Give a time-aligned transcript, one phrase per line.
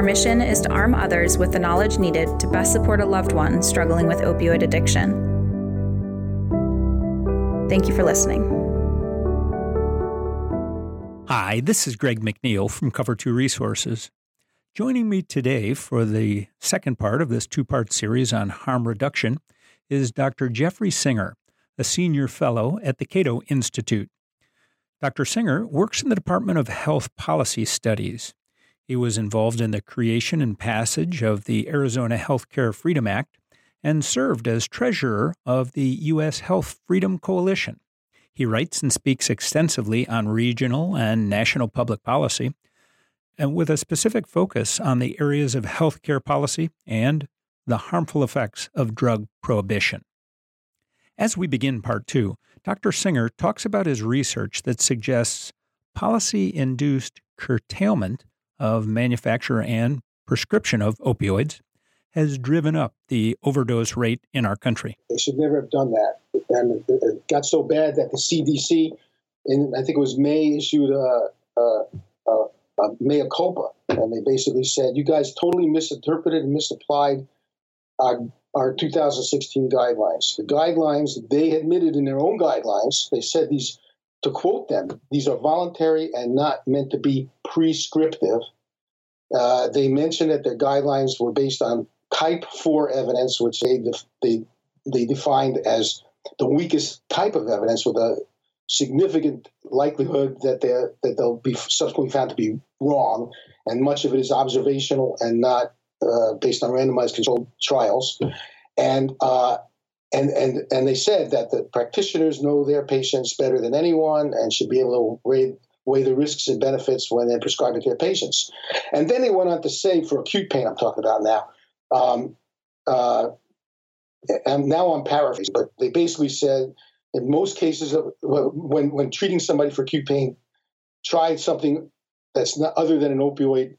[0.00, 3.32] Our mission is to arm others with the knowledge needed to best support a loved
[3.32, 5.10] one struggling with opioid addiction.
[7.68, 8.40] Thank you for listening.
[11.28, 14.10] Hi, this is Greg McNeil from Cover 2 Resources.
[14.74, 19.36] Joining me today for the second part of this two part series on harm reduction
[19.90, 20.48] is Dr.
[20.48, 21.36] Jeffrey Singer,
[21.76, 24.08] a senior fellow at the Cato Institute.
[25.02, 25.26] Dr.
[25.26, 28.32] Singer works in the Department of Health Policy Studies.
[28.90, 33.38] He was involved in the creation and passage of the Arizona Healthcare Freedom Act
[33.84, 36.40] and served as treasurer of the U.S.
[36.40, 37.78] Health Freedom Coalition.
[38.34, 42.52] He writes and speaks extensively on regional and national public policy,
[43.38, 47.28] and with a specific focus on the areas of healthcare policy and
[47.68, 50.04] the harmful effects of drug prohibition.
[51.16, 52.90] As we begin part two, Dr.
[52.90, 55.52] Singer talks about his research that suggests
[55.94, 58.24] policy induced curtailment
[58.60, 61.60] of manufacture and prescription of opioids
[62.12, 64.96] has driven up the overdose rate in our country.
[65.08, 66.16] They should never have done that.
[66.50, 68.90] And it got so bad that the CDC,
[69.46, 71.84] in I think it was May, issued a, a,
[72.28, 72.46] a,
[72.80, 73.68] a mea culpa.
[73.88, 77.26] And they basically said, you guys totally misinterpreted and misapplied
[77.98, 78.20] our,
[78.54, 80.36] our 2016 guidelines.
[80.36, 83.78] The guidelines, they admitted in their own guidelines, they said these
[84.22, 88.40] to quote them, these are voluntary and not meant to be prescriptive.
[89.34, 93.82] Uh, they mentioned that their guidelines were based on type 4 evidence, which they,
[94.22, 94.42] they,
[94.92, 96.02] they defined as
[96.38, 98.16] the weakest type of evidence with a
[98.68, 103.32] significant likelihood that, that they'll be subsequently found to be wrong.
[103.66, 108.18] And much of it is observational and not uh, based on randomized controlled trials.
[108.78, 109.58] And uh,
[110.12, 114.52] and and and they said that the practitioners know their patients better than anyone and
[114.52, 117.96] should be able to weigh, weigh the risks and benefits when they're prescribing to their
[117.96, 118.50] patients.
[118.92, 121.48] And then they went on to say, for acute pain, I'm talking about now.
[121.90, 122.36] Um,
[122.86, 123.28] uh,
[124.44, 126.74] and now I'm paraphrasing, but they basically said
[127.14, 130.36] in most cases when when treating somebody for acute pain,
[131.04, 131.90] try something
[132.34, 133.76] that's not other than an opioid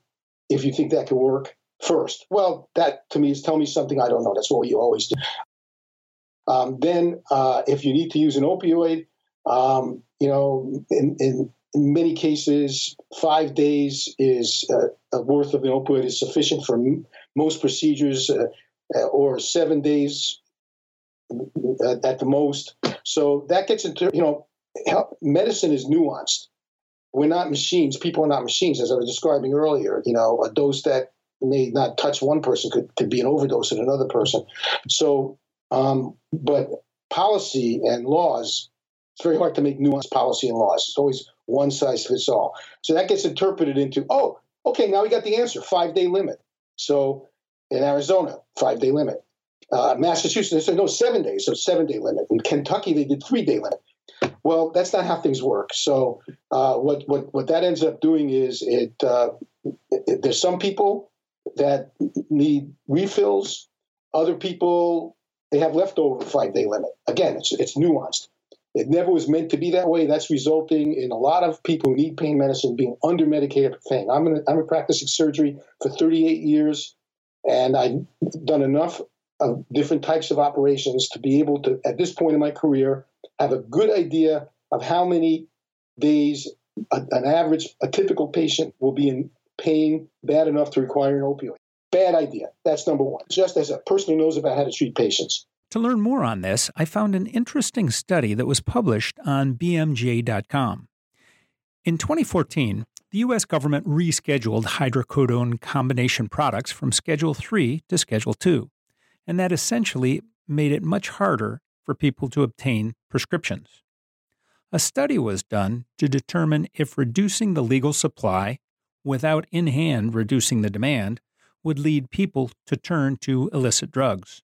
[0.49, 2.25] if you think that could work first.
[2.29, 4.33] Well, that to me is tell me something I don't know.
[4.35, 5.15] That's what you always do.
[6.47, 9.05] Um, then, uh, if you need to use an opioid,
[9.45, 16.05] um, you know, in, in, many cases, five days is uh, worth of an opioid
[16.05, 17.05] is sufficient for m-
[17.35, 18.45] most procedures, uh,
[18.95, 20.39] uh or seven days
[21.87, 22.75] at, at, the most.
[23.03, 24.47] So that gets into you know,
[25.21, 26.47] medicine is nuanced.
[27.13, 27.97] We're not machines.
[27.97, 30.01] People are not machines, as I was describing earlier.
[30.05, 31.11] You know, a dose that
[31.41, 34.45] may not touch one person could, could be an overdose in another person.
[34.87, 35.39] So
[35.71, 36.69] um, but
[37.09, 38.69] policy and laws,
[39.15, 40.85] it's very hard to make nuanced policy and laws.
[40.89, 42.55] It's always one size fits all.
[42.81, 46.39] So that gets interpreted into, oh, okay, now we got the answer five day limit.
[46.75, 47.29] So
[47.69, 49.23] in Arizona, five day limit.
[49.71, 52.25] Uh, Massachusetts, they said no, seven days, so seven day limit.
[52.29, 53.81] In Kentucky, they did three day limit.
[54.43, 55.69] Well, that's not how things work.
[55.73, 59.29] So uh, what, what what that ends up doing is it, uh,
[59.89, 61.11] it, there's some people
[61.55, 61.91] that
[62.29, 63.69] need refills,
[64.13, 65.15] other people
[65.51, 66.91] they have leftover five day limit.
[67.07, 68.27] Again, it's, it's nuanced.
[68.73, 70.05] It never was meant to be that way.
[70.05, 73.89] That's resulting in a lot of people who need pain medicine being under medicated for
[73.89, 74.09] pain.
[74.09, 76.95] I'm, in, I'm a practicing surgery for 38 years,
[77.47, 78.05] and I've
[78.45, 79.01] done enough
[79.41, 83.05] of different types of operations to be able to, at this point in my career,
[83.39, 85.47] have a good idea of how many
[85.99, 86.47] days
[86.91, 89.29] a, an average, a typical patient will be in
[89.59, 91.57] pain bad enough to require an opioid.
[91.91, 92.47] Bad idea.
[92.63, 93.25] That's number one.
[93.29, 95.45] Just as a person who knows about how to treat patients.
[95.71, 100.89] To learn more on this, I found an interesting study that was published on BMJ.com.
[101.85, 103.45] In 2014, the U.S.
[103.45, 108.69] government rescheduled hydrocodone combination products from Schedule 3 to Schedule 2,
[109.25, 113.81] and that essentially made it much harder for people to obtain prescriptions.
[114.73, 118.59] A study was done to determine if reducing the legal supply
[119.05, 121.21] without in hand reducing the demand
[121.63, 124.41] would lead people to turn to illicit drugs.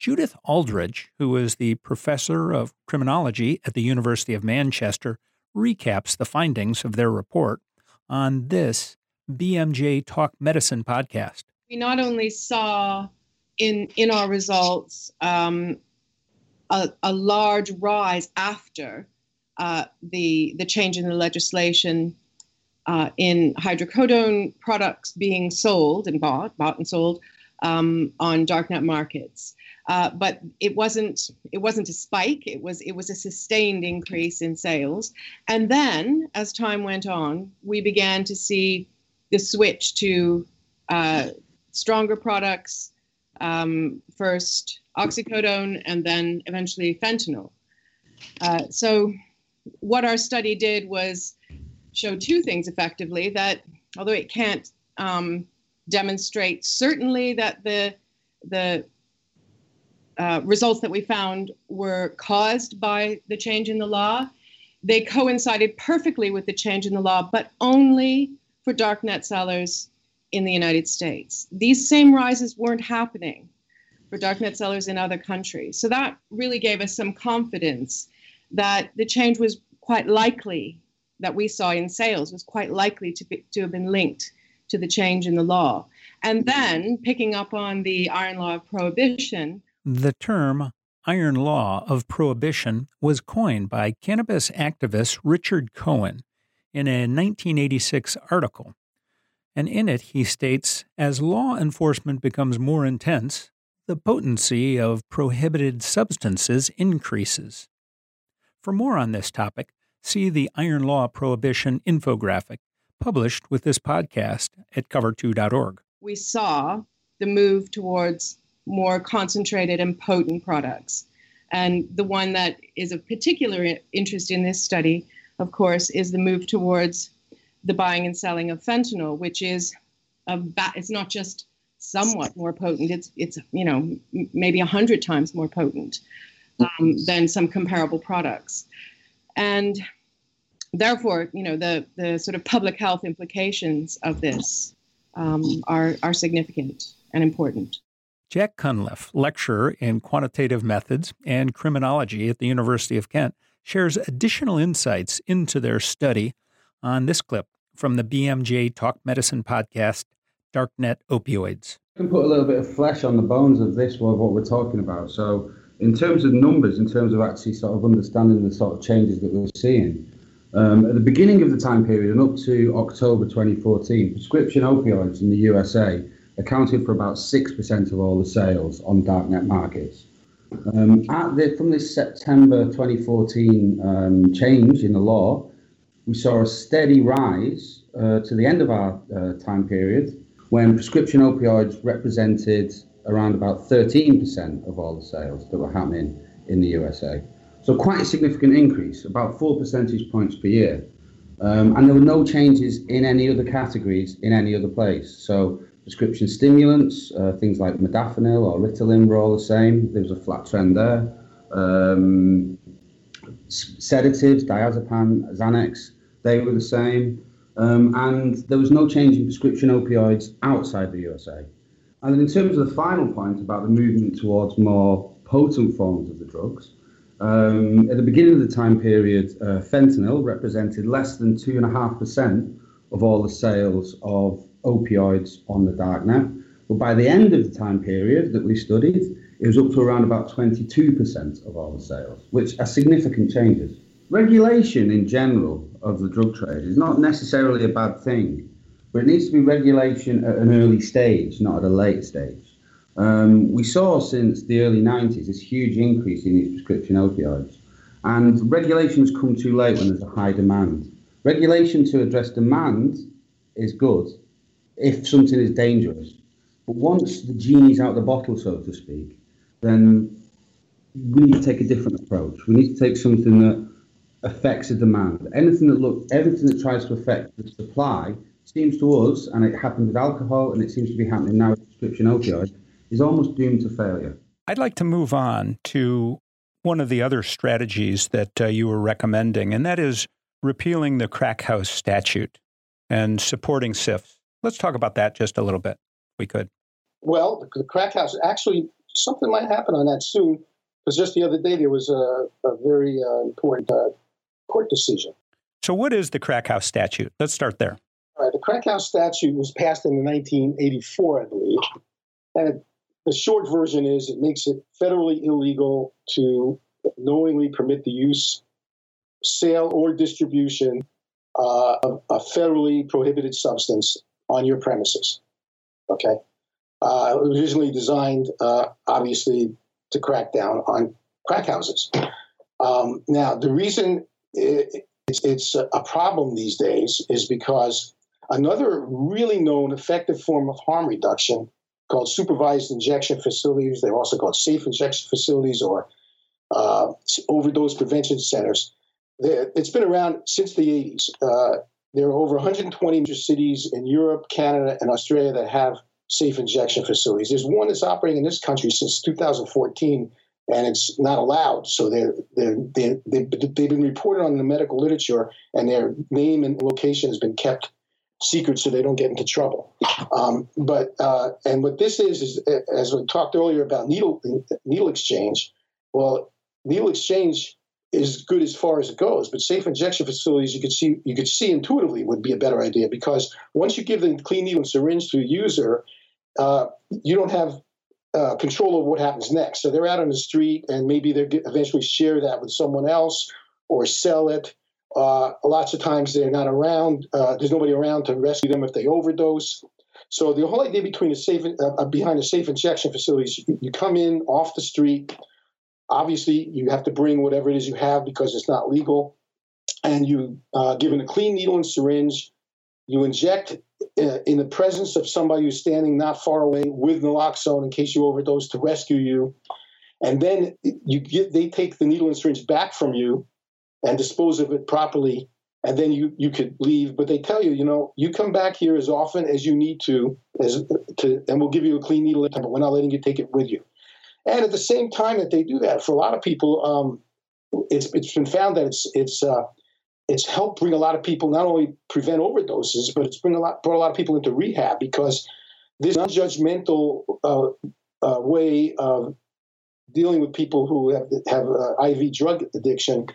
[0.00, 5.18] Judith Aldridge, who is the professor of criminology at the University of Manchester,
[5.54, 7.60] recaps the findings of their report
[8.08, 8.96] on this
[9.30, 11.44] BMJ Talk Medicine podcast.
[11.68, 13.08] We not only saw
[13.58, 15.76] in in our results um,
[16.70, 19.06] a, a, large rise after
[19.58, 22.16] uh, the the change in the legislation
[22.86, 27.20] uh, in hydrocodone products being sold and bought, bought and sold
[27.62, 29.54] um, on darknet markets.
[29.90, 32.44] Uh, but it wasn't it wasn't a spike.
[32.46, 35.12] It was it was a sustained increase in sales.
[35.48, 38.86] And then, as time went on, we began to see
[39.32, 40.46] the switch to
[40.90, 41.30] uh,
[41.72, 42.92] stronger products.
[43.40, 47.50] Um, first oxycodone, and then eventually fentanyl.
[48.40, 49.12] Uh, so,
[49.80, 51.34] what our study did was
[51.92, 53.62] show two things effectively that
[53.98, 55.48] although it can't um,
[55.88, 57.92] demonstrate certainly that the
[58.44, 58.84] the
[60.20, 64.28] uh, results that we found were caused by the change in the law.
[64.82, 68.32] They coincided perfectly with the change in the law, but only
[68.62, 69.88] for darknet sellers
[70.32, 71.48] in the United States.
[71.50, 73.48] These same rises weren't happening
[74.10, 75.78] for darknet sellers in other countries.
[75.80, 78.08] So that really gave us some confidence
[78.50, 80.78] that the change was quite likely
[81.20, 84.32] that we saw in sales was quite likely to, be, to have been linked
[84.68, 85.86] to the change in the law.
[86.22, 89.62] And then picking up on the iron law of prohibition.
[89.84, 90.72] The term
[91.06, 96.20] iron law of prohibition was coined by cannabis activist Richard Cowan
[96.74, 98.74] in a 1986 article.
[99.56, 103.50] And in it, he states as law enforcement becomes more intense,
[103.86, 107.68] the potency of prohibited substances increases.
[108.62, 109.70] For more on this topic,
[110.02, 112.58] see the Iron Law Prohibition infographic
[113.00, 115.80] published with this podcast at cover2.org.
[116.02, 116.82] We saw
[117.18, 118.39] the move towards
[118.70, 121.06] more concentrated and potent products.
[121.52, 125.06] And the one that is of particular interest in this study,
[125.38, 127.10] of course, is the move towards
[127.64, 129.74] the buying and selling of fentanyl, which is
[130.28, 130.40] a
[130.76, 131.46] it's not just
[131.78, 133.98] somewhat more potent; it's it's you know
[134.32, 136.00] maybe a hundred times more potent
[136.60, 138.66] um, than some comparable products,
[139.36, 139.80] and
[140.72, 144.74] therefore, you know, the, the sort of public health implications of this
[145.14, 147.78] um, are, are significant and important.
[148.30, 153.34] Jack Cunliffe, lecturer in quantitative methods and criminology at the University of Kent,
[153.64, 156.34] shares additional insights into their study
[156.80, 160.04] on this clip from the BMJ Talk Medicine podcast,
[160.54, 161.78] Darknet Opioids.
[161.96, 164.30] I can put a little bit of flesh on the bones of this, of what
[164.30, 165.10] we're talking about.
[165.10, 165.50] So,
[165.80, 169.20] in terms of numbers, in terms of actually sort of understanding the sort of changes
[169.22, 170.08] that we're seeing,
[170.54, 175.20] um, at the beginning of the time period and up to October 2014, prescription opioids
[175.20, 176.08] in the USA
[176.40, 180.06] accounted for about 6% of all the sales on darknet markets.
[180.74, 181.02] Um,
[181.36, 185.48] the, from this September 2014 um, change in the law,
[186.06, 190.74] we saw a steady rise uh, to the end of our uh, time period when
[190.74, 192.74] prescription opioids represented
[193.06, 197.22] around about 13% of all the sales that were happening in the USA.
[197.62, 200.84] So quite a significant increase, about four percentage points per year.
[201.40, 205.10] Um, and there were no changes in any other categories in any other place.
[205.10, 209.92] So prescription stimulants, uh, things like modafinil or Ritalin were all the same.
[209.92, 211.12] There was a flat trend there.
[211.50, 212.56] Um,
[213.48, 215.90] sedatives, diazepam, Xanax,
[216.22, 217.24] they were the same.
[217.56, 221.44] Um, and there was no change in prescription opioids outside the USA.
[222.02, 226.08] And then in terms of the final point about the movement towards more potent forms
[226.08, 226.74] of the drugs,
[227.18, 232.56] um, at the beginning of the time period, uh, fentanyl represented less than 2.5%
[232.92, 236.42] of all the sales of opioids on the darknet.
[236.68, 239.80] But by the end of the time period that we studied, it was up to
[239.80, 243.76] around about 22% of all the sales, which are significant changes.
[244.10, 248.48] Regulation in general of the drug trade is not necessarily a bad thing,
[248.92, 252.56] but it needs to be regulation at an early stage, not at a late stage.
[252.96, 257.56] Um, we saw since the early 90s this huge increase in these prescription opioids.
[258.04, 260.90] And regulations come too late when there's a high demand.
[261.24, 262.98] Regulation to address demand
[263.56, 264.08] is good
[264.80, 266.12] if something is dangerous.
[266.66, 269.16] But once the genie's out of the bottle, so to speak,
[269.60, 270.16] then
[270.94, 272.46] we need to take a different approach.
[272.46, 273.70] We need to take something that
[274.22, 275.28] affects the demand.
[275.34, 279.56] Anything that look, everything that tries to affect the supply seems to us, and it
[279.56, 282.54] happened with alcohol, and it seems to be happening now with prescription opioids,
[282.90, 284.18] is almost doomed to failure.
[284.46, 286.18] I'd like to move on to
[286.62, 290.06] one of the other strategies that uh, you were recommending, and that is
[290.42, 292.38] repealing the crack house statute
[292.88, 294.19] and supporting SIFs.
[294.42, 295.76] Let's talk about that just a little bit,
[296.18, 296.48] we could.
[297.02, 300.42] Well, the crack house, actually, something might happen on that soon,
[300.84, 303.90] because just the other day there was a, a very uh, important uh,
[304.48, 305.12] court decision.
[305.62, 307.12] So, what is the crack house statute?
[307.20, 307.76] Let's start there.
[308.16, 311.58] All right, the crack house statute was passed in 1984, I believe,
[312.34, 312.64] and it
[313.06, 316.60] the short version is it makes it federally illegal to
[316.98, 318.42] knowingly permit the use,
[319.24, 320.82] sale, or distribution
[321.38, 323.96] uh, of a federally prohibited substance
[324.30, 325.20] on your premises.
[325.88, 326.16] Okay.
[326.82, 329.54] Uh, it was originally designed, uh, obviously,
[329.90, 330.94] to crack down on
[331.26, 331.90] crack houses.
[332.58, 337.94] Um, now, the reason it, it's, it's a problem these days is because
[338.30, 341.50] another really known effective form of harm reduction
[341.90, 345.88] called supervised injection facilities, they're also called safe injection facilities or
[346.52, 346.92] uh,
[347.28, 348.72] overdose prevention centers.
[349.18, 351.10] It's been around since the 80s.
[351.20, 351.58] Uh,
[351.94, 355.76] there are over 120 major cities in Europe, Canada, and Australia that have
[356.08, 357.28] safe injection facilities.
[357.28, 360.10] There's one that's operating in this country since 2014,
[360.52, 361.66] and it's not allowed.
[361.66, 365.94] So they're, they're, they're, they've, they've been reported on in the medical literature, and their
[366.10, 367.70] name and location has been kept
[368.22, 369.74] secret so they don't get into trouble.
[370.12, 372.38] Um, but uh, and what this is is
[372.74, 374.20] as we talked earlier about needle
[374.64, 375.52] needle exchange.
[375.92, 376.32] Well,
[376.64, 377.56] needle exchange
[377.92, 381.14] is good as far as it goes, but safe injection facilities you could see you
[381.14, 384.60] could see intuitively would be a better idea because once you give the clean needle
[384.60, 385.84] and syringe to a user,
[386.38, 386.66] uh,
[387.02, 387.60] you don't have
[388.14, 389.62] uh, control over what happens next.
[389.62, 393.30] So they're out on the street and maybe they eventually share that with someone else
[393.68, 394.54] or sell it
[394.96, 397.06] uh, lots of times they're not around.
[397.12, 399.64] Uh, there's nobody around to rescue them if they overdose.
[400.08, 403.70] So the whole idea between a safe uh, behind a safe injection facilities, you, you
[403.70, 405.16] come in off the street.
[405.90, 409.16] Obviously, you have to bring whatever it is you have because it's not legal,
[409.82, 412.30] and you uh, given a clean needle and syringe.
[412.86, 413.56] You inject
[414.00, 417.94] uh, in the presence of somebody who's standing not far away with naloxone in case
[417.94, 419.34] you overdose to rescue you,
[420.02, 423.26] and then you get they take the needle and syringe back from you
[423.84, 425.28] and dispose of it properly.
[425.62, 426.96] And then you you could leave.
[426.96, 429.80] But they tell you you know you come back here as often as you need
[429.82, 430.64] to as
[430.98, 433.30] to and we'll give you a clean needle but we're not letting you take it
[433.32, 433.62] with you
[434.26, 437.00] and at the same time that they do that for a lot of people um,
[437.70, 439.42] it's it's been found that it's it's uh,
[440.08, 443.40] it's helped bring a lot of people not only prevent overdoses but it's bring a
[443.40, 445.26] lot brought a lot of people into rehab because
[445.78, 447.48] this non-judgmental uh,
[448.02, 449.14] uh, way of
[449.92, 453.06] dealing with people who have have uh, IV drug addiction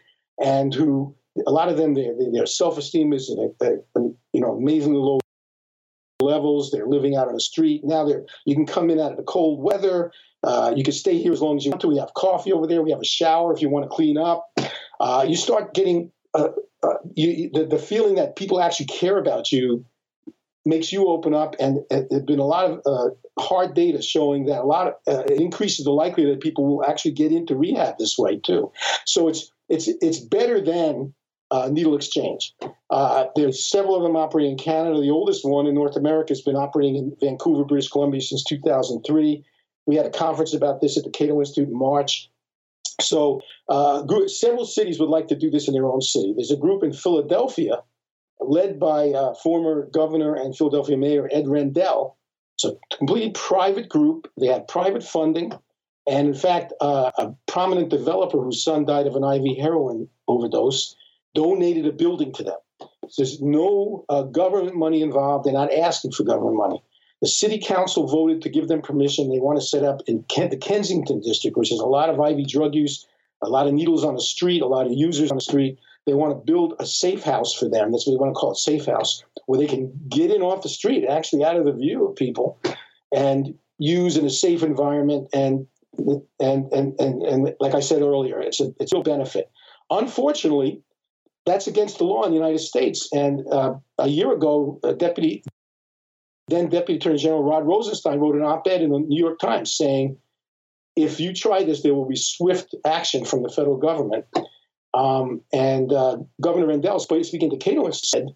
[0.43, 1.15] and who
[1.47, 5.19] a lot of them their, their self-esteem is you know amazingly low
[6.25, 6.71] levels.
[6.71, 8.05] They're living out on the street now.
[8.05, 10.11] They're you can come in out of the cold weather.
[10.43, 11.87] Uh, you can stay here as long as you want to.
[11.87, 12.83] We have coffee over there.
[12.83, 14.47] We have a shower if you want to clean up.
[14.99, 16.49] Uh, you start getting uh,
[16.83, 19.85] uh you, the, the feeling that people actually care about you
[20.65, 21.55] makes you open up.
[21.59, 25.23] And, there's been a lot of uh, hard data showing that a lot of uh,
[25.23, 28.71] it increases the likelihood that people will actually get into rehab this way too.
[29.05, 31.13] So it's it's it's better than
[31.51, 32.53] uh, needle exchange.
[32.89, 34.99] Uh, there's several of them operating in Canada.
[34.99, 39.43] The oldest one in North America has been operating in Vancouver, British Columbia since 2003.
[39.85, 42.29] We had a conference about this at the Cato Institute in March.
[43.01, 46.33] So uh, several cities would like to do this in their own city.
[46.35, 47.81] There's a group in Philadelphia
[48.39, 52.17] led by uh, former governor and Philadelphia mayor Ed Rendell.
[52.55, 54.31] It's a completely private group.
[54.39, 55.51] They had private funding.
[56.07, 60.95] And in fact, uh, a prominent developer whose son died of an IV heroin overdose
[61.35, 62.89] donated a building to them.
[63.17, 65.45] There's no uh, government money involved.
[65.45, 66.81] They're not asking for government money.
[67.21, 69.29] The city council voted to give them permission.
[69.29, 72.19] They want to set up in Ken- the Kensington district, which has a lot of
[72.19, 73.05] IV drug use,
[73.41, 75.79] a lot of needles on the street, a lot of users on the street.
[76.05, 77.91] They want to build a safe house for them.
[77.91, 80.61] That's what they want to call it, safe house, where they can get in off
[80.61, 82.59] the street, actually out of the view of people,
[83.13, 85.67] and use in a safe environment and
[86.39, 89.49] and and and, and like I said earlier, it's a it's a benefit.
[89.89, 90.81] Unfortunately,
[91.45, 93.07] that's against the law in the United States.
[93.11, 95.43] And uh, a year ago, deputy
[96.47, 100.17] then Deputy Attorney General Rod Rosenstein wrote an op-ed in the New York Times saying,
[100.95, 104.25] "If you try this, there will be swift action from the federal government."
[104.93, 108.27] Um, and uh, Governor Rendell, speaking to Cato, said,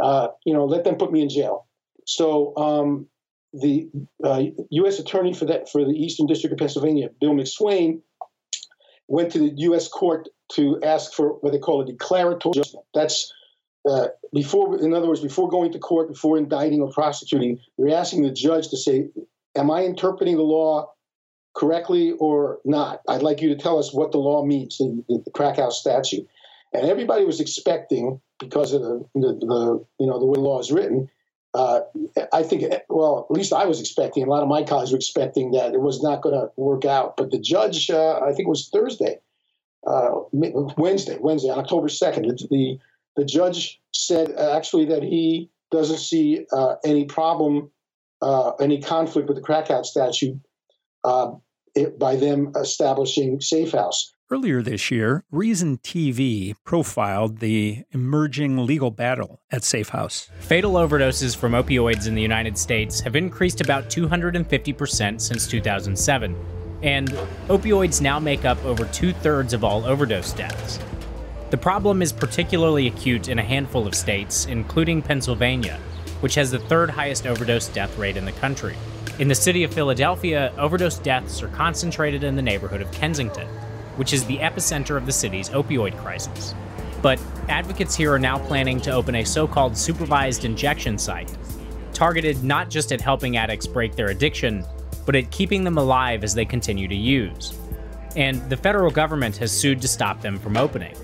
[0.00, 1.66] uh, "You know, let them put me in jail."
[2.06, 3.06] So um,
[3.54, 3.88] the
[4.22, 4.98] uh, U.S.
[4.98, 8.02] Attorney for that for the Eastern District of Pennsylvania, Bill McSwain,
[9.08, 9.88] went to the U.S.
[9.88, 12.86] court to ask for what they call a declaratory judgment.
[12.94, 13.32] That's
[13.88, 18.22] uh, before, in other words, before going to court, before indicting or prosecuting, you're asking
[18.22, 19.08] the judge to say,
[19.56, 20.90] "Am I interpreting the law
[21.54, 25.22] correctly or not?" I'd like you to tell us what the law means, the, the,
[25.24, 26.26] the house statute.
[26.72, 30.60] And everybody was expecting, because of the, the, the you know the way the law
[30.60, 31.10] is written,
[31.54, 31.80] uh,
[32.32, 35.52] I think, well, at least I was expecting, a lot of my colleagues were expecting
[35.52, 37.16] that it was not going to work out.
[37.16, 39.20] But the judge, uh, I think it was Thursday,
[39.86, 42.78] uh, Wednesday, Wednesday, on October 2nd, the,
[43.16, 47.70] the judge said actually that he doesn't see uh, any problem,
[48.20, 50.40] uh, any conflict with the house statute
[51.04, 51.32] uh,
[51.74, 54.13] it, by them establishing Safe House.
[54.30, 60.30] Earlier this year, Reason TV profiled the emerging legal battle at Safe House.
[60.40, 66.34] Fatal overdoses from opioids in the United States have increased about 250% since 2007,
[66.82, 67.08] and
[67.48, 70.78] opioids now make up over two thirds of all overdose deaths.
[71.50, 75.78] The problem is particularly acute in a handful of states, including Pennsylvania,
[76.20, 78.74] which has the third highest overdose death rate in the country.
[79.18, 83.46] In the city of Philadelphia, overdose deaths are concentrated in the neighborhood of Kensington,
[83.96, 86.54] which is the epicenter of the city's opioid crisis.
[87.02, 91.36] But advocates here are now planning to open a so called supervised injection site,
[91.92, 94.64] targeted not just at helping addicts break their addiction,
[95.06, 97.58] but at keeping them alive as they continue to use.
[98.16, 100.96] And the federal government has sued to stop them from opening.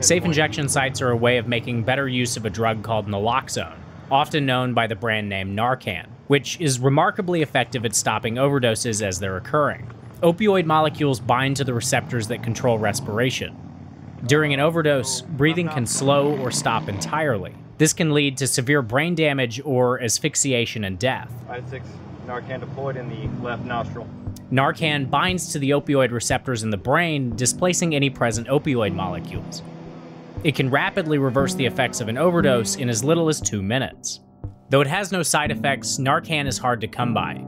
[0.00, 3.76] Safe injection sites are a way of making better use of a drug called naloxone,
[4.10, 9.18] often known by the brand name Narcan which is remarkably effective at stopping overdoses as
[9.18, 9.86] they're occurring.
[10.22, 13.54] Opioid molecules bind to the receptors that control respiration.
[14.24, 17.54] During an overdose, breathing can slow or stop entirely.
[17.76, 21.30] This can lead to severe brain damage or asphyxiation and death.
[21.50, 21.82] I-6
[22.26, 24.08] Narcan deployed in the left nostril.
[24.50, 29.62] Narcan binds to the opioid receptors in the brain, displacing any present opioid molecules.
[30.44, 34.20] It can rapidly reverse the effects of an overdose in as little as two minutes.
[34.72, 37.44] Though it has no side effects, Narcan is hard to come by.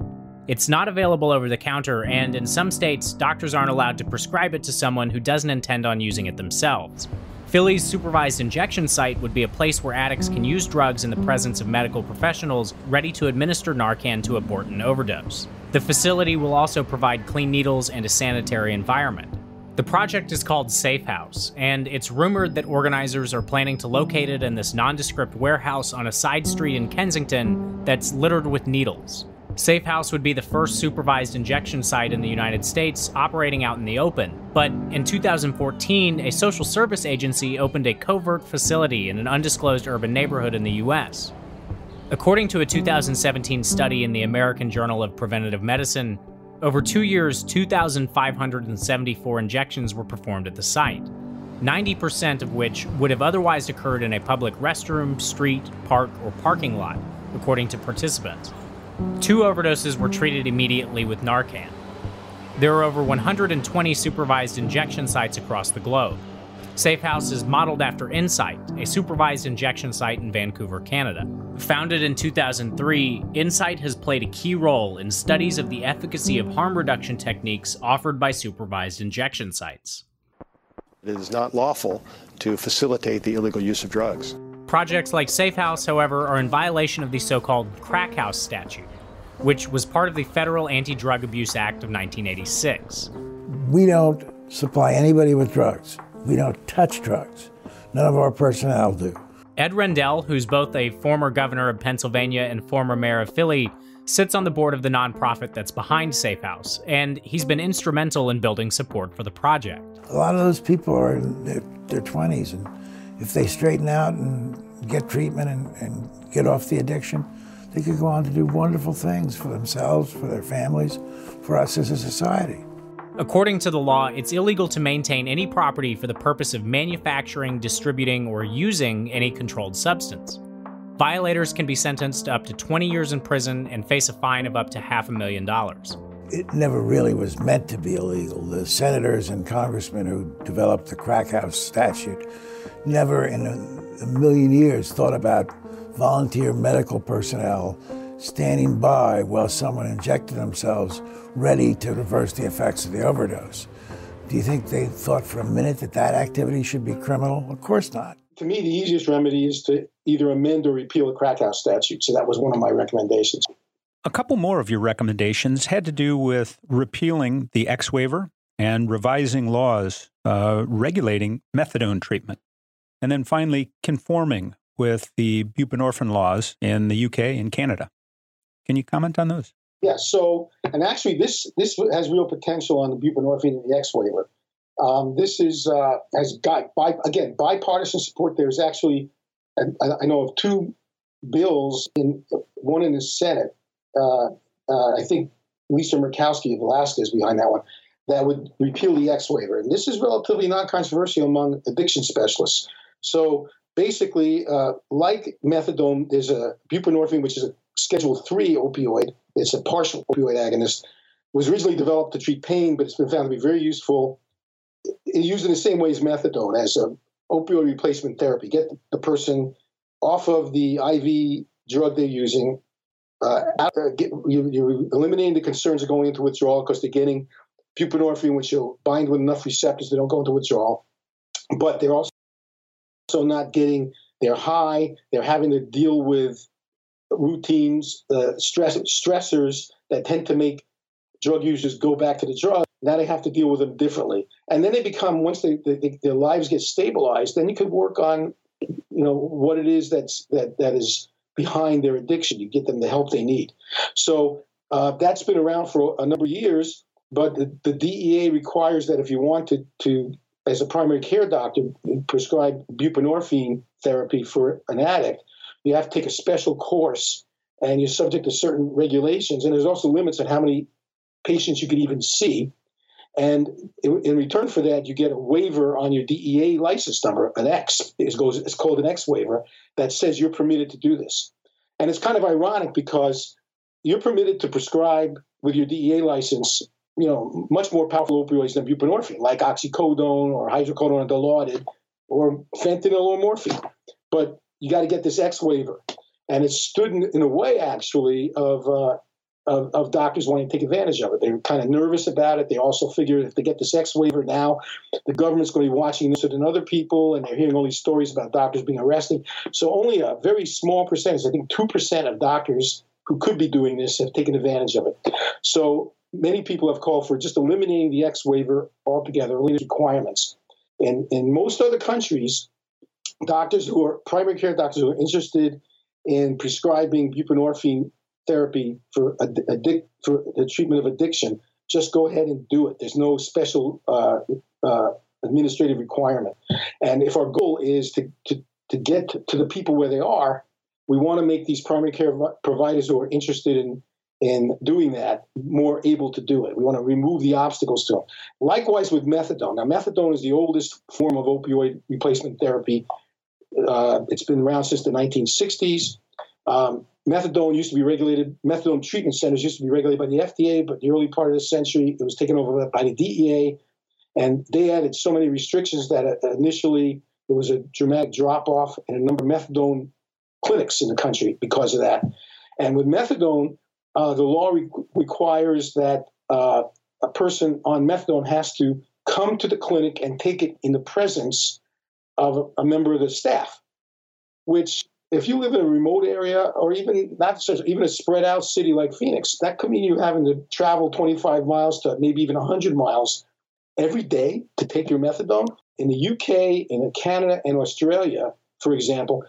[0.46, 4.52] It's not available over the counter, and in some states, doctors aren't allowed to prescribe
[4.52, 7.08] it to someone who doesn't intend on using it themselves.
[7.46, 11.24] Philly's supervised injection site would be a place where addicts can use drugs in the
[11.24, 15.48] presence of medical professionals ready to administer Narcan to abort an overdose.
[15.72, 19.32] The facility will also provide clean needles and a sanitary environment.
[19.76, 24.28] The project is called Safe House, and it's rumored that organizers are planning to locate
[24.28, 29.26] it in this nondescript warehouse on a side street in Kensington that's littered with needles.
[29.56, 33.76] Safe House would be the first supervised injection site in the United States operating out
[33.76, 39.18] in the open, but in 2014, a social service agency opened a covert facility in
[39.18, 41.32] an undisclosed urban neighborhood in the US.
[42.12, 46.16] According to a 2017 study in the American Journal of Preventive Medicine,
[46.64, 51.04] over two years, 2,574 injections were performed at the site,
[51.62, 56.78] 90% of which would have otherwise occurred in a public restroom, street, park, or parking
[56.78, 56.96] lot,
[57.34, 58.50] according to participants.
[59.20, 61.68] Two overdoses were treated immediately with Narcan.
[62.60, 66.16] There are over 120 supervised injection sites across the globe.
[66.74, 71.26] Safehouse is modeled after Insite, a supervised injection site in Vancouver, Canada.
[71.58, 76.52] Founded in 2003, Insite has played a key role in studies of the efficacy of
[76.52, 80.04] harm reduction techniques offered by supervised injection sites.
[81.04, 82.02] It is not lawful
[82.40, 84.36] to facilitate the illegal use of drugs.
[84.66, 88.88] Projects like Safehouse, however, are in violation of the so called Crack House statute,
[89.38, 93.10] which was part of the Federal Anti Drug Abuse Act of 1986.
[93.68, 95.98] We don't supply anybody with drugs.
[96.24, 97.50] We don't touch drugs.
[97.92, 99.14] None of our personnel do.
[99.56, 103.70] Ed Rendell, who's both a former governor of Pennsylvania and former mayor of Philly,
[104.06, 108.30] sits on the board of the nonprofit that's behind Safe House, and he's been instrumental
[108.30, 110.00] in building support for the project.
[110.10, 112.68] A lot of those people are in their, their 20s, and
[113.20, 117.24] if they straighten out and get treatment and, and get off the addiction,
[117.72, 120.98] they could go on to do wonderful things for themselves, for their families,
[121.42, 122.63] for us as a society.
[123.16, 127.60] According to the law, it's illegal to maintain any property for the purpose of manufacturing,
[127.60, 130.40] distributing, or using any controlled substance.
[130.96, 134.46] Violators can be sentenced to up to 20 years in prison and face a fine
[134.46, 135.96] of up to half a million dollars.
[136.30, 138.42] It never really was meant to be illegal.
[138.42, 142.26] The senators and congressmen who developed the crack house statute
[142.84, 145.54] never in a, a million years thought about
[145.96, 147.78] volunteer medical personnel
[148.24, 151.02] standing by while someone injected themselves
[151.34, 153.68] ready to reverse the effects of the overdose.
[154.28, 157.46] Do you think they thought for a minute that that activity should be criminal?
[157.50, 158.16] Of course not.
[158.36, 162.02] To me, the easiest remedy is to either amend or repeal the crack house statute.
[162.02, 163.44] So that was one of my recommendations.
[164.04, 168.90] A couple more of your recommendations had to do with repealing the X waiver and
[168.90, 172.40] revising laws uh, regulating methadone treatment.
[173.02, 177.90] And then finally, conforming with the buprenorphine laws in the UK and Canada.
[178.66, 179.52] Can you comment on those?
[179.82, 179.96] Yeah.
[179.96, 184.28] So, and actually, this this has real potential on the buprenorphine and the X waiver.
[184.82, 188.36] Um, this is uh, has got by, again bipartisan support.
[188.36, 189.10] There's actually,
[189.58, 190.74] I know of two
[191.30, 192.24] bills in
[192.54, 193.54] one in the Senate.
[193.94, 194.28] Uh,
[194.68, 195.30] uh, I think
[195.70, 197.60] Lisa Murkowski of Alaska is behind that one.
[198.08, 202.68] That would repeal the X waiver, and this is relatively non-controversial among addiction specialists.
[203.00, 209.14] So basically, uh, like methadone, there's a buprenorphine, which is a Schedule 3 opioid.
[209.36, 210.84] It's a partial opioid agonist.
[211.32, 214.20] was originally developed to treat pain, but it's been found to be very useful.
[214.84, 216.98] It's used in the same way as methadone, as an
[217.30, 218.48] opioid replacement therapy.
[218.48, 219.54] Get the person
[220.00, 222.60] off of the IV drug they're using.
[223.20, 223.42] Uh,
[223.96, 227.26] get, you, you're eliminating the concerns of going into withdrawal because they're getting
[227.78, 230.84] buprenorphine, which will bind with enough receptors they don't go into withdrawal.
[231.58, 232.10] But they're also
[233.14, 236.46] not getting, they're high, they're having to deal with
[237.18, 240.64] routines, uh, stress, stressors that tend to make
[241.22, 242.64] drug users go back to the drug.
[242.82, 244.26] Now they have to deal with them differently.
[244.50, 247.98] And then they become, once they, they, their lives get stabilized, then you could work
[247.98, 252.40] on, you know, what it is that's, that, that is behind their addiction.
[252.40, 253.52] You get them the help they need.
[253.94, 256.84] So uh, that's been around for a number of years.
[257.10, 260.14] But the, the DEA requires that if you want to, to,
[260.46, 261.62] as a primary care doctor,
[262.08, 265.22] prescribe buprenorphine therapy for an addict,
[265.64, 267.24] you have to take a special course
[267.60, 269.44] and you're subject to certain regulations.
[269.44, 270.66] And there's also limits on how many
[271.26, 272.52] patients you can even see.
[273.16, 273.48] And
[273.82, 277.46] in, in, return for that, you get a waiver on your DEA license number, an
[277.46, 277.94] X.
[277.98, 279.44] It goes, it's called an X waiver
[279.76, 281.32] that says you're permitted to do this.
[281.78, 283.36] And it's kind of ironic because
[283.84, 286.62] you're permitted to prescribe with your DEA license
[286.96, 291.64] you know, much more powerful opioids than buprenorphine, like oxycodone or hydrocodone or Dilaudid
[292.08, 293.58] or fentanyl or morphine.
[294.10, 295.78] But you got to get this X waiver.
[296.26, 298.96] And it stood in, in a way, actually, of, uh,
[299.46, 301.20] of, of, doctors wanting to take advantage of it.
[301.20, 302.48] They were kind of nervous about it.
[302.48, 304.60] They also figured if they get this X waiver now,
[305.04, 307.76] the government's going to be watching this than other people, and they're hearing all these
[307.76, 309.26] stories about doctors being arrested.
[309.52, 313.76] So only a very small percentage, I think 2% of doctors who could be doing
[313.76, 314.96] this have taken advantage of it.
[315.42, 320.38] So many people have called for just eliminating the X waiver altogether, eliminating requirements.
[320.80, 322.48] And in most other countries,
[323.26, 325.60] doctors who are primary care doctors who are interested
[326.04, 327.90] in prescribing buprenorphine
[328.26, 332.76] therapy for addic- for the treatment of addiction just go ahead and do it.
[332.78, 334.18] There's no special uh,
[334.66, 334.90] uh,
[335.24, 336.36] administrative requirement.
[336.82, 340.44] And if our goal is to, to, to get to the people where they are,
[340.86, 343.82] we want to make these primary care providers who are interested in
[344.20, 346.56] in doing that more able to do it.
[346.56, 348.02] We want to remove the obstacles to them.
[348.40, 349.56] Likewise with methadone.
[349.56, 352.86] Now, methadone is the oldest form of opioid replacement therapy.
[353.66, 355.96] Uh, it's been around since the 1960s.
[356.46, 360.18] Um, methadone used to be regulated, methadone treatment centers used to be regulated by the
[360.18, 363.58] FDA, but the early part of the century, it was taken over by the DEA.
[364.16, 368.78] And they added so many restrictions that uh, initially there was a dramatic drop off
[368.88, 369.88] in a number of methadone
[370.44, 372.04] clinics in the country because of that.
[372.58, 373.58] And with methadone,
[373.96, 376.64] uh, the law re- requires that uh,
[377.02, 380.80] a person on methadone has to come to the clinic and take it in the
[380.80, 381.60] presence
[382.16, 383.60] of a, member of the staff,
[384.44, 388.44] which if you live in a remote area or even not even a spread out
[388.44, 392.36] city like Phoenix, that could mean you having to travel 25 miles to maybe even
[392.36, 393.24] 100 miles
[393.78, 395.48] every day to take your methadone.
[395.78, 399.24] In the UK, in Canada, and Australia, for example,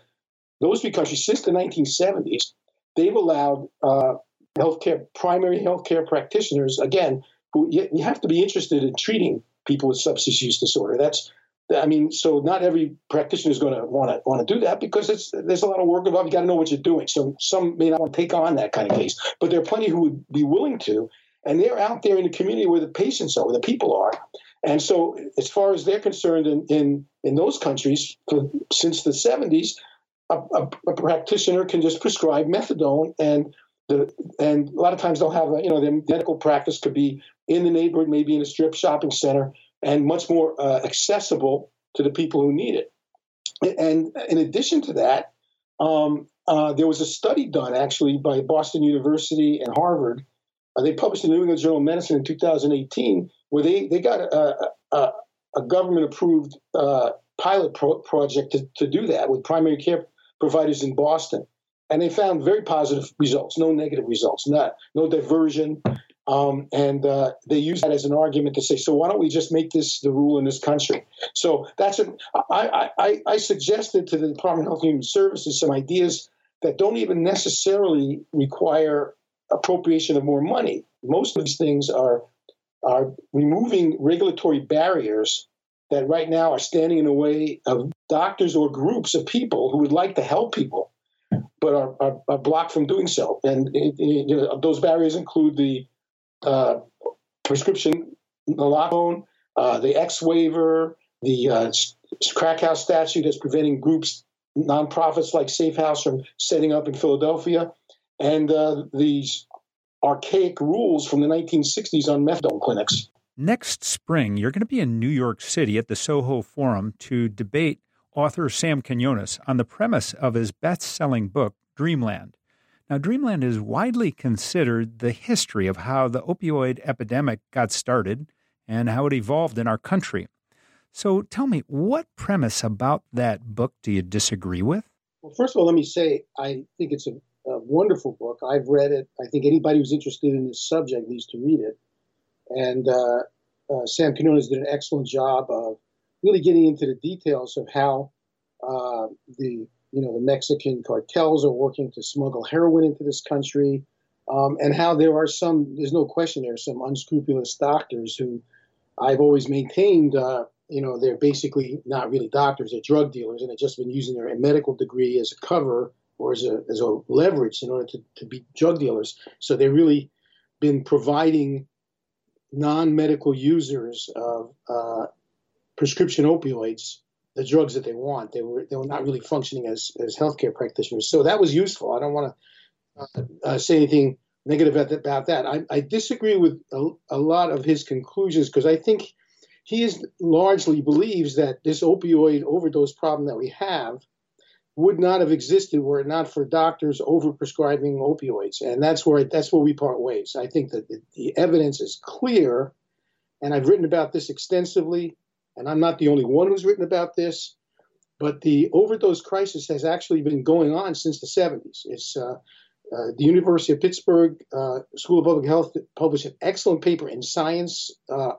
[0.62, 2.54] those three countries since the 1970s,
[2.95, 4.15] they've allowed uh,
[4.58, 9.98] healthcare, primary healthcare practitioners, again, who you have to be interested in treating people with
[9.98, 10.98] substance use disorder.
[10.98, 11.32] That's
[11.73, 14.80] I mean, so not every practitioner is going to want to want to do that
[14.80, 16.28] because it's there's a lot of work involved.
[16.28, 17.08] You got to know what you're doing.
[17.08, 19.65] So some may not want to take on that kind of case, but there are
[19.65, 21.10] plenty who would be willing to,
[21.43, 24.12] and they're out there in the community where the patients are, where the people are.
[24.63, 29.12] And so, as far as they're concerned, in in, in those countries, for, since the
[29.12, 29.75] 70s,
[30.30, 33.56] a, a, a, practitioner can just prescribe methadone, and
[33.89, 36.93] the and a lot of times they'll have a, you know their medical practice could
[36.93, 39.54] be in the neighborhood, maybe in a strip shopping center,
[39.86, 42.91] and much more uh, accessible to the people who need it.
[43.80, 45.32] And in addition to that,
[45.80, 50.26] um, uh, there was a study done actually by Boston University and Harvard.
[50.76, 54.02] Uh, they published in the New England Journal of Medicine in 2018, where they, they
[54.02, 55.12] got a, a,
[55.56, 60.08] a government approved uh, pilot pro- project to, to do that with primary care
[60.39, 61.45] providers in Boston.
[61.89, 65.82] And they found very positive results, no negative results, not, no diversion,
[66.28, 69.30] um, and uh, they use that as an argument to say, so why don't we
[69.30, 71.06] just make this the rule in this country?
[71.34, 72.14] So that's a,
[72.50, 76.30] I, suggested to the Department of Health and Human Services some ideas
[76.64, 79.14] that don't even necessarily require
[79.52, 80.84] appropriation of more money.
[81.04, 82.24] Most of these things are
[82.82, 85.48] are removing regulatory barriers
[85.92, 89.80] that right now are standing in the way of doctors or groups of people who
[89.80, 90.92] would like to help people,
[91.60, 93.40] but are, are, are blocked from doing so.
[93.44, 95.88] And it, it, those barriers include the
[96.43, 96.80] uh,
[97.43, 98.15] prescription
[98.50, 99.24] naloxone,
[99.56, 101.71] uh, the X waiver, the uh,
[102.36, 104.24] crack house statute that's preventing groups,
[104.58, 107.71] nonprofits like Safe House from setting up in Philadelphia.
[108.19, 109.45] and uh, these
[110.04, 113.10] archaic rules from the 1960s on methadone clinics.
[113.36, 117.28] Next spring, you're going to be in New York City at the Soho Forum to
[117.28, 117.80] debate
[118.15, 122.38] author Sam Quinones on the premise of his best selling book, Dreamland.
[122.89, 128.28] Now, Dreamland is widely considered the history of how the opioid epidemic got started
[128.67, 130.28] and how it evolved in our country.
[130.91, 134.86] So tell me, what premise about that book do you disagree with?
[135.21, 137.12] Well, first of all, let me say I think it's a,
[137.48, 138.39] a wonderful book.
[138.48, 139.10] I've read it.
[139.19, 141.80] I think anybody who's interested in this subject needs to read it.
[142.50, 143.24] And uh,
[143.74, 145.78] uh, Sam Quinones did an excellent job of
[146.24, 148.12] really getting into the details of how
[148.63, 153.84] uh, the you know the Mexican cartels are working to smuggle heroin into this country,
[154.31, 158.41] um, and how there are some there's no question there are some unscrupulous doctors who
[158.99, 163.49] I've always maintained uh, you know they're basically not really doctors they're drug dealers and
[163.49, 166.99] they've just been using their medical degree as a cover or as a, as a
[167.08, 169.17] leverage in order to, to be drug dealers.
[169.39, 170.10] So they've really
[170.60, 171.67] been providing
[172.51, 175.08] non-medical users of uh,
[175.77, 176.99] prescription opioids
[177.36, 178.32] the drugs that they want.
[178.32, 181.10] They were they were not really functioning as as healthcare practitioners.
[181.10, 181.93] So that was useful.
[181.93, 185.45] I don't want to uh, uh, say anything negative about that.
[185.45, 189.12] I, I disagree with a, a, lot of his conclusions because I think
[189.63, 193.98] he is largely believes that this opioid overdose problem that we have
[194.76, 199.52] would not have existed were it not for doctors overprescribing opioids, and that's where that's
[199.52, 200.36] where we part ways.
[200.38, 202.74] I think that the, the evidence is clear,
[203.41, 205.17] and I've written about this extensively
[205.58, 207.56] and I'm not the only one who's written about this,
[208.20, 211.82] but the overdose crisis has actually been going on since the 70s.
[211.86, 212.36] It's uh,
[212.94, 217.22] uh, the University of Pittsburgh uh, School of Public Health published an excellent paper in
[217.22, 218.34] Science uh,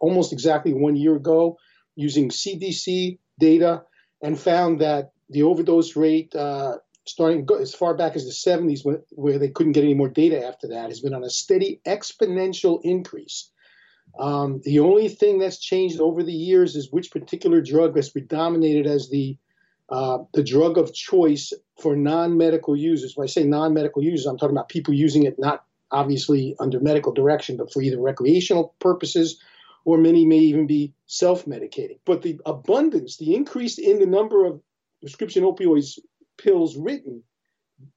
[0.00, 1.58] almost exactly one year ago
[1.96, 3.82] using CDC data
[4.22, 6.76] and found that the overdose rate, uh,
[7.06, 10.68] starting as far back as the 70s, where they couldn't get any more data after
[10.68, 13.50] that, has been on a steady exponential increase.
[14.18, 18.86] Um, the only thing that's changed over the years is which particular drug has predominated
[18.86, 19.36] as the
[19.90, 23.16] uh, the drug of choice for non-medical users.
[23.16, 27.12] When I say non-medical users, I'm talking about people using it not obviously under medical
[27.12, 29.40] direction, but for either recreational purposes,
[29.86, 31.98] or many may even be self-medicating.
[32.04, 34.60] But the abundance, the increase in the number of
[35.00, 35.98] prescription opioids
[36.36, 37.22] pills written,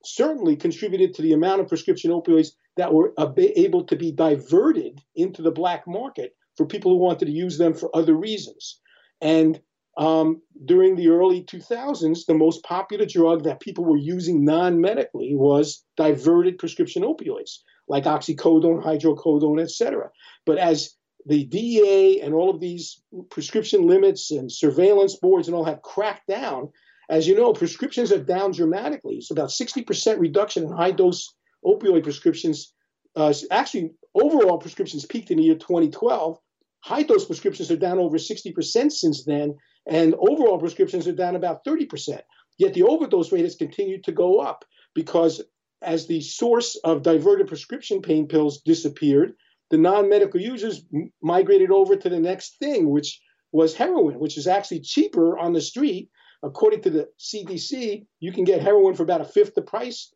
[0.06, 5.42] certainly contributed to the amount of prescription opioids that were able to be diverted into
[5.42, 8.80] the black market for people who wanted to use them for other reasons.
[9.20, 9.60] And
[9.98, 15.36] um, during the early 2000s, the most popular drug that people were using non medically
[15.36, 20.10] was diverted prescription opioids like oxycodone, hydrocodone, etc.
[20.46, 25.66] But as the DEA and all of these prescription limits and surveillance boards and all
[25.66, 26.70] have cracked down,
[27.10, 29.16] as you know, prescriptions are down dramatically.
[29.16, 31.34] It's about 60% reduction in high dose
[31.65, 32.74] opioid prescriptions,
[33.15, 36.38] uh, actually, overall prescriptions peaked in the year 2012.
[36.84, 39.56] High dose prescriptions are down over 60% since then,
[39.88, 42.21] and overall prescriptions are down about 30%.
[42.58, 45.41] Yet the overdose rate has continued to go up because
[45.82, 49.34] as the source of diverted prescription pain pills disappeared,
[49.69, 53.19] the non medical users m- migrated over to the next thing, which
[53.52, 56.10] was heroin, which is actually cheaper on the street.
[56.43, 60.13] According to the CDC, you can get heroin for about a fifth the price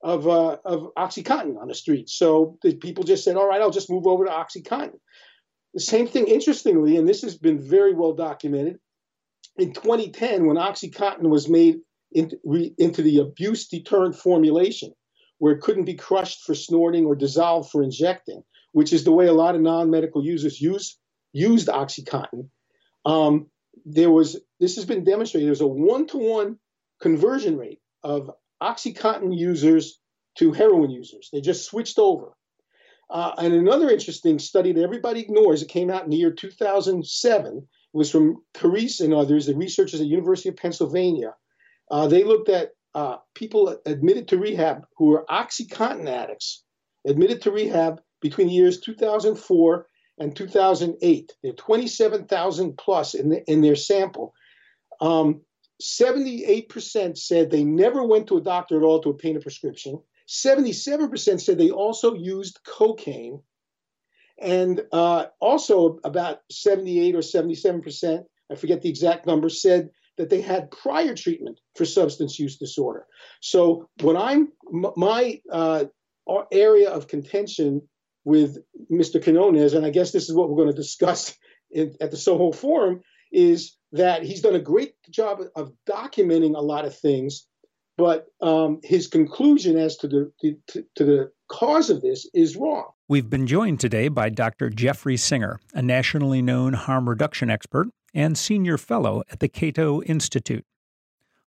[0.00, 2.08] of uh, of OxyContin on the street.
[2.08, 4.98] So the people just said, "All right, I'll just move over to OxyContin."
[5.74, 8.78] The same thing, interestingly, and this has been very well documented.
[9.56, 11.80] In 2010, when OxyContin was made
[12.12, 14.92] into, re, into the abuse deterrent formulation,
[15.38, 19.26] where it couldn't be crushed for snorting or dissolved for injecting, which is the way
[19.26, 20.98] a lot of non-medical users use
[21.32, 22.48] used OxyContin.
[23.04, 23.48] Um,
[23.84, 25.48] there was this has been demonstrated.
[25.48, 26.58] There's a one-to-one
[27.00, 28.30] conversion rate of
[28.62, 30.00] OxyContin users
[30.38, 31.28] to heroin users.
[31.32, 32.32] They just switched over.
[33.10, 37.68] Uh, and another interesting study that everybody ignores, it came out in the year 2007,
[37.92, 41.34] was from Carise and others, the researchers at University of Pennsylvania.
[41.90, 46.64] Uh, they looked at uh, people admitted to rehab who were OxyContin addicts,
[47.06, 49.86] admitted to rehab between the years 2004
[50.18, 51.32] and 2008.
[51.42, 54.34] There are 27,000 plus in, the, in their sample.
[55.00, 55.42] Um,
[55.82, 60.00] 78% said they never went to a doctor at all to obtain a prescription.
[60.28, 63.40] 77% said they also used cocaine.
[64.40, 70.40] And uh, also, about 78 or 77%, I forget the exact number, said that they
[70.40, 73.06] had prior treatment for substance use disorder.
[73.40, 75.86] So, when I'm my uh,
[76.52, 77.82] area of contention
[78.24, 78.58] with
[78.92, 79.22] Mr.
[79.22, 81.34] Quinones, and I guess this is what we're going to discuss
[81.70, 83.00] in, at the Soho Forum,
[83.32, 87.46] is that he's done a great job of documenting a lot of things,
[87.96, 92.90] but um, his conclusion as to the to, to the cause of this is wrong.
[93.08, 94.68] We've been joined today by Dr.
[94.70, 100.64] Jeffrey Singer, a nationally known harm reduction expert and senior fellow at the Cato Institute.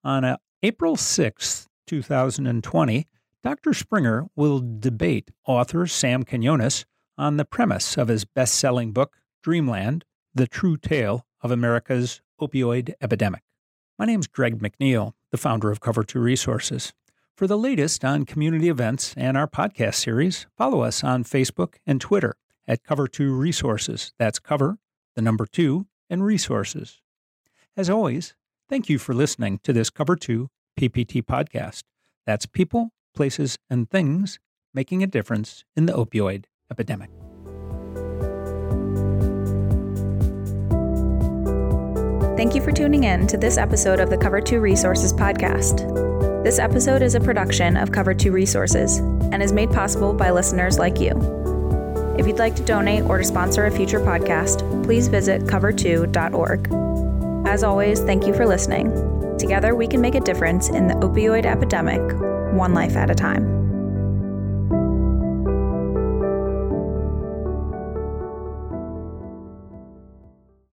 [0.04, 3.08] On uh, April 6, 2020,
[3.44, 3.74] Dr.
[3.74, 6.86] Springer will debate author Sam Quinones
[7.18, 12.94] on the premise of his best selling book, Dreamland The True Tale of America's Opioid
[13.02, 13.44] Epidemic.
[13.98, 16.94] My name is Greg McNeil, the founder of Cover 2 Resources.
[17.36, 22.02] For the latest on community events and our podcast series, follow us on Facebook and
[22.02, 22.36] Twitter
[22.68, 24.14] at Cover 2 Resources.
[24.18, 24.78] That's cover,
[25.16, 27.02] the number 2, and resources.
[27.78, 28.36] As always,
[28.68, 30.50] thank you for listening to this Cover 2
[30.80, 31.84] PPT podcast.
[32.26, 34.40] That's people, places, and things
[34.74, 37.10] making a difference in the opioid epidemic.
[42.40, 45.84] Thank you for tuning in to this episode of the Cover 2 Resources podcast.
[46.42, 49.00] This episode is a production of Cover 2 Resources
[49.34, 51.12] and is made possible by listeners like you.
[52.18, 57.46] If you'd like to donate or to sponsor a future podcast, please visit cover2.org.
[57.46, 59.38] As always, thank you for listening.
[59.38, 62.00] Together, we can make a difference in the opioid epidemic,
[62.54, 63.59] one life at a time.